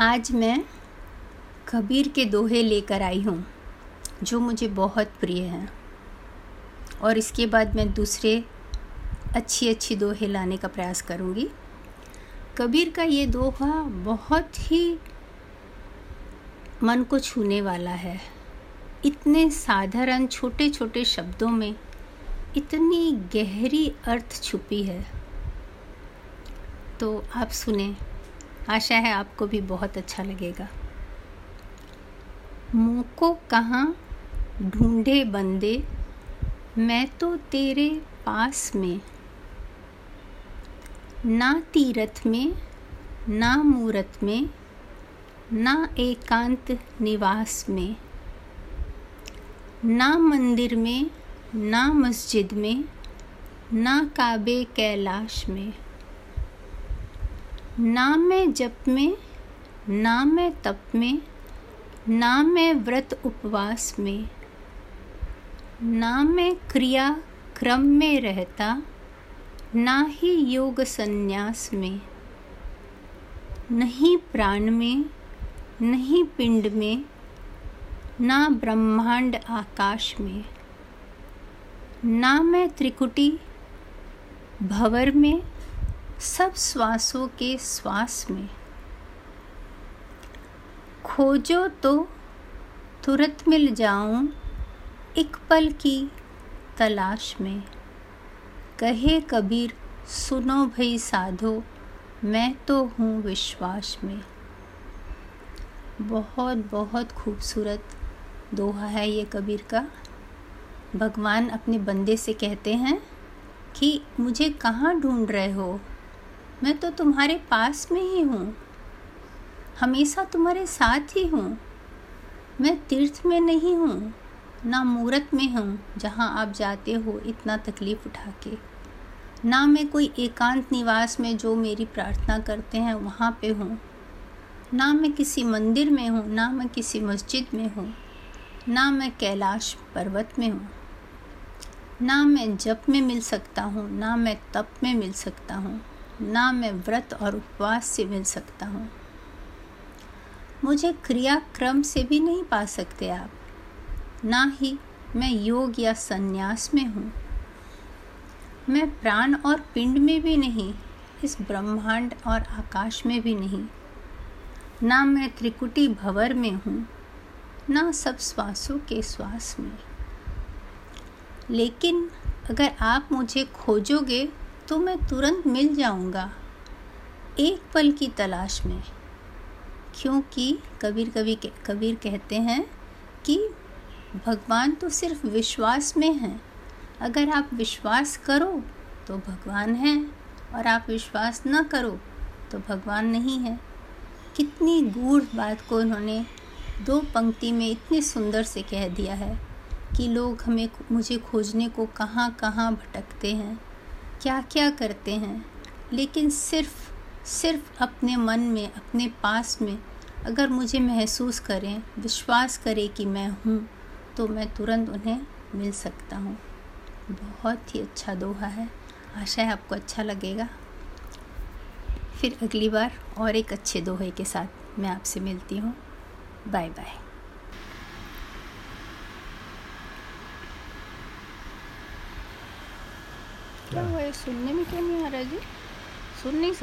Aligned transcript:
आज 0.00 0.30
मैं 0.32 0.64
कबीर 1.68 2.08
के 2.08 2.24
दोहे 2.24 2.62
लेकर 2.62 3.02
आई 3.02 3.20
हूँ, 3.22 3.46
जो 4.22 4.40
मुझे 4.40 4.68
बहुत 4.68 5.06
प्रिय 5.20 5.42
हैं। 5.42 5.68
और 7.02 7.18
इसके 7.18 7.46
बाद 7.46 7.76
मैं 7.76 7.92
दूसरे 7.94 8.44
अच्छी 9.34 9.68
अच्छी 9.68 9.96
दोहे 9.96 10.26
लाने 10.26 10.56
का 10.56 10.68
प्रयास 10.68 11.02
करूँगी। 11.02 11.48
कबीर 12.58 12.90
का 12.90 13.02
ये 13.02 13.26
दोहा 13.26 13.82
बहुत 13.82 14.50
ही 14.58 14.98
मन 16.82 17.02
को 17.02 17.18
छूने 17.18 17.60
वाला 17.60 17.94
है। 17.94 18.20
इतने 19.04 19.50
साधारण 19.50 20.26
छोटे 20.26 20.70
छोटे 20.70 21.04
शब्दों 21.04 21.48
में 21.48 21.74
इतनी 22.56 23.12
गहरी 23.12 23.92
अर्थ 24.04 24.42
छुपी 24.42 24.82
है। 24.82 25.06
तो 27.00 27.24
आप 27.34 27.48
सुने। 27.48 28.09
आशा 28.68 28.94
है 28.94 29.12
आपको 29.12 29.46
भी 29.46 29.60
बहुत 29.60 29.96
अच्छा 29.96 30.22
लगेगा। 30.22 30.68
मुँह 32.74 33.04
को 33.16 33.38
कहाँ 33.50 33.96
ढूंढे 34.62 35.24
बंदे, 35.24 35.84
मैं 36.78 37.08
तो 37.18 37.36
तेरे 37.36 38.02
पास 38.26 38.72
में। 38.74 39.00
ना 41.26 41.62
तीरथ 41.72 42.26
में, 42.26 42.54
ना 43.28 43.56
मूरत 43.56 44.12
में, 44.22 44.50
ना 45.52 45.88
एकांत 45.98 46.78
निवास 47.00 47.66
में। 47.68 47.96
ना 49.84 50.18
मंदिर 50.18 50.76
में, 50.76 51.10
ना 51.54 51.92
मस्जिद 51.92 52.52
में, 52.52 52.84
ना 53.72 54.04
काबे 54.16 54.64
कैलाश 54.64 55.48
में। 55.48 55.72
ना 57.80 58.16
मैं 58.16 58.52
जप 58.52 58.76
में 58.88 59.16
ना 59.88 60.24
मैं 60.24 60.62
तप 60.62 60.80
में 60.94 61.22
ना 62.08 62.42
मैं 62.42 62.74
व्रत 62.74 63.20
उपवास 63.24 63.96
में 63.98 64.28
ना 65.82 66.22
मैं 66.22 66.54
क्रिया 66.54 67.20
क्रम 67.56 67.80
में 67.80 68.20
रहता 68.20 68.82
ना 69.74 70.06
ही 70.08 70.34
योग 70.34 70.80
संन्यास 70.80 71.70
में, 71.74 72.00
नहीं 73.72 74.16
प्राण 74.16 74.70
में, 74.70 75.04
नहीं 75.82 76.24
पिंड 76.24 76.66
में, 76.66 77.04
ना 78.20 78.48
ब्रह्मांड 78.48 79.36
आकाश 79.36 80.14
में 80.20 80.44
ना 82.04 82.42
मैं 82.42 82.68
त्रिकुटी, 82.68 83.38
भवर 84.62 85.10
में 85.10 85.42
सब 86.20 86.54
श्वासों 86.54 87.28
के 87.28 87.58
श्वास 87.58 88.26
में। 88.30 88.48
खोजो 91.04 91.68
तो 91.68 92.08
तुरंत 93.04 93.48
मिल 93.48 93.74
जाऊँ 93.74 94.28
एक 95.16 95.36
पल 95.50 95.72
की 95.72 96.10
तलाश 96.78 97.36
में। 97.40 97.62
कहे 98.78 99.20
कबीर, 99.20 99.74
सुनो 100.08 100.66
भई 100.66 100.98
साधो, 100.98 101.62
मैं 102.24 102.54
तो 102.64 102.84
हूँ 102.84 103.22
विश्वास 103.22 103.98
में। 104.04 104.20
बहुत 106.00 106.56
बहुत 106.56 107.12
खूबसूरत 107.12 107.84
दोहा 108.54 108.86
है 108.86 109.10
ये 109.10 109.24
कबीर 109.24 109.66
का। 109.70 109.86
भगवान 110.96 111.48
अपने 111.48 111.78
बंदे 111.78 112.16
से 112.16 112.32
कहते 112.32 112.74
हैं 112.74 113.02
कि 113.76 114.02
मुझे 114.20 114.50
कहाँ 114.50 115.00
ढूंढ 115.00 115.30
रहे 115.30 115.52
हो? 115.52 115.80
मैं 116.62 116.76
तो 116.78 116.90
तुम्हारे 116.90 117.34
पास 117.50 117.86
में 117.92 118.00
ही 118.00 118.20
हूँ। 118.20 118.54
हमेशा 119.80 120.24
तुम्हारे 120.24 120.66
साथ 120.66 121.16
ही 121.16 121.26
हूँ। 121.26 121.58
मैं 122.60 122.76
तीर्थ 122.86 123.20
में 123.26 123.40
नहीं 123.40 123.74
हूँ, 123.76 124.12
ना 124.66 124.82
मूर्त 124.84 125.34
में 125.34 125.48
हूँ, 125.52 125.78
जहाँ 125.98 126.28
आप 126.40 126.52
जाते 126.52 126.92
हो 126.92 127.18
इतना 127.26 127.56
तकलीफ़ 127.56 128.06
उठा 128.06 128.32
के 128.42 128.58
ना 129.44 129.64
मैं 129.66 129.86
कोई 129.88 130.12
एकांत 130.18 130.72
निवास 130.72 131.20
में 131.20 131.36
जो 131.36 131.54
मेरी 131.56 131.84
प्रार्थना 131.84 132.38
करते 132.38 132.78
हैं 132.78 132.94
वहाँ 132.94 133.30
पे 133.40 133.48
हूँ। 133.48 133.78
ना 134.74 134.92
मैं 134.92 135.12
किसी 135.12 135.44
मंदिर 135.44 135.90
में 135.90 136.08
हूँ, 136.08 136.26
ना 136.28 136.50
मैं 136.50 136.68
किसी 136.68 137.00
मस्जिद 137.00 137.46
में 137.54 137.74
हूँ, 137.74 137.92
ना 138.68 138.90
मैं 138.90 139.10
कैलाश 139.16 139.76
पर्वत 139.94 140.38
में 140.38 140.50
हूँ। 140.50 140.68
ना 142.02 142.22
मैं 142.24 142.56
जप 142.56 142.82
में 142.88 143.00
मिल 143.02 143.20
सकता 143.20 143.62
हूँ, 143.62 143.90
ना 143.90 144.16
मैं 144.16 144.36
तप 144.54 144.68
में 144.82 144.94
मिल 144.94 145.12
सकता 145.12 145.54
हूँ। 145.54 145.80
ना 146.22 146.52
मैं 146.52 146.72
व्रत 146.72 147.18
और 147.22 147.36
उपवास 147.36 147.86
से 147.86 148.04
मिल 148.04 148.24
सकता 148.24 148.66
हूँ। 148.66 148.90
मुझे 150.64 150.92
क्रिया 150.92 151.42
क्रम 151.54 151.82
से 151.82 152.02
भी 152.02 152.20
नहीं 152.20 152.44
पा 152.44 152.64
सकते 152.64 153.10
आप। 153.10 153.30
ना 154.24 154.56
ही 154.60 154.78
मैं 155.16 155.30
योग 155.30 155.74
या 155.78 155.92
संन्यास 155.92 156.74
में 156.74 156.86
हूँ। 156.86 157.12
मैं 158.68 159.00
प्राण 159.00 159.34
और 159.34 159.60
पिंड 159.60 159.98
में 159.98 160.22
भी 160.22 160.36
नहीं, 160.36 160.74
इस 161.24 161.40
ब्रह्मांड 161.40 162.14
और 162.26 162.42
आकाश 162.42 163.06
में 163.06 163.20
भी 163.20 163.34
नहीं। 163.34 163.66
ना 164.82 165.04
मैं 165.04 165.30
त्रिकुटी 165.30 165.88
भवर 165.88 166.34
में 166.34 166.52
हूँ, 166.52 166.88
ना 167.70 167.92
सब 167.92 168.18
श्वासों 168.18 168.78
के 168.78 169.02
श्वास 169.02 169.56
में। 169.60 169.78
लेकिन 171.50 172.10
अगर 172.50 172.72
आप 172.80 173.08
मुझे 173.12 173.44
खोजोगे 173.44 174.28
तो 174.70 174.78
मैं 174.78 174.96
तुरंत 175.08 175.46
मिल 175.46 175.74
जाऊँगा, 175.74 176.30
एक 177.38 177.62
पल 177.74 177.90
की 177.92 178.06
तलाश 178.08 178.60
में। 178.66 178.82
क्योंकि 179.94 180.58
कबीर 180.82 181.08
कभी 181.10 181.34
कबीर 181.66 181.94
कहते 181.94 182.36
हैं 182.38 182.62
कि 183.24 183.36
भगवान 184.26 184.72
तो 184.72 184.88
सिर्फ़ 184.88 185.26
विश्वास 185.26 185.96
में 185.96 186.12
हैं। 186.12 186.40
अगर 187.00 187.30
आप 187.30 187.48
विश्वास 187.54 188.16
करो 188.16 188.62
तो 189.06 189.16
भगवान 189.18 189.74
हैं 189.74 189.96
और 190.54 190.66
आप 190.66 190.86
विश्वास 190.88 191.42
न 191.46 191.62
करो 191.62 191.98
तो 192.52 192.58
भगवान 192.68 193.06
नहीं 193.06 193.38
है। 193.38 193.58
कितनी 194.36 194.80
गूढ़ 194.90 195.22
बात 195.34 195.60
को 195.68 195.78
उन्होंने 195.78 196.24
दो 196.86 197.00
पंक्ति 197.14 197.50
में 197.52 197.70
इतने 197.70 198.00
सुंदर 198.02 198.42
से 198.42 198.62
कह 198.62 198.86
दिया 198.88 199.14
है 199.14 199.34
कि 199.96 200.06
लोग 200.08 200.42
हमें 200.42 200.68
मुझे 200.92 201.16
खोजने 201.16 201.68
को 201.68 201.86
कहाँ 201.86 202.30
कहाँ 202.40 202.72
भटकते 202.74 203.34
हैं। 203.34 203.58
क्या 204.22 204.40
क्या 204.42 204.70
करते 204.70 205.14
हैं, 205.14 205.44
लेकिन 205.92 206.30
सिर्फ़ 206.30 207.26
सिर्फ़ 207.26 207.82
अपने 207.82 208.16
मन 208.16 208.40
में, 208.40 208.72
अपने 208.72 209.06
पास 209.22 209.60
में 209.62 209.78
अगर 210.26 210.48
मुझे 210.48 210.78
महसूस 210.78 211.38
करें, 211.38 211.82
विश्वास 211.98 212.56
करें 212.58 212.88
कि 212.88 213.06
मैं 213.06 213.28
हूँ 213.46 213.68
तो 214.16 214.28
मैं 214.28 214.48
तुरंत 214.54 214.88
उन्हें 214.88 215.20
मिल 215.54 215.72
सकता 215.72 216.16
हूँ। 216.16 216.36
बहुत 217.10 217.74
ही 217.74 217.80
अच्छा 217.80 218.14
दोहा 218.14 218.46
है। 218.46 218.68
आशा 219.16 219.42
है 219.42 219.52
आपको 219.52 219.74
अच्छा 219.74 220.02
लगेगा। 220.02 220.48
फिर 222.20 222.38
अगली 222.42 222.68
बार 222.68 222.92
और 223.18 223.36
एक 223.36 223.52
अच्छे 223.52 223.80
दोहे 223.80 224.10
के 224.10 224.24
साथ 224.24 224.78
मैं 224.78 224.88
आपसे 224.88 225.20
मिलती 225.20 225.58
हूँ। 225.58 225.74
बाय 226.48 226.68
बाय 226.68 227.09
क्या 233.70 234.10
सुनने 234.10 234.52
में 234.52 234.64
क्यों 234.64 234.80
नहीं 234.82 235.04
आ 235.04 235.08
रहा 235.08 235.22
जी? 235.22 235.38
सुन 236.22 236.36
नहीं 236.36 236.52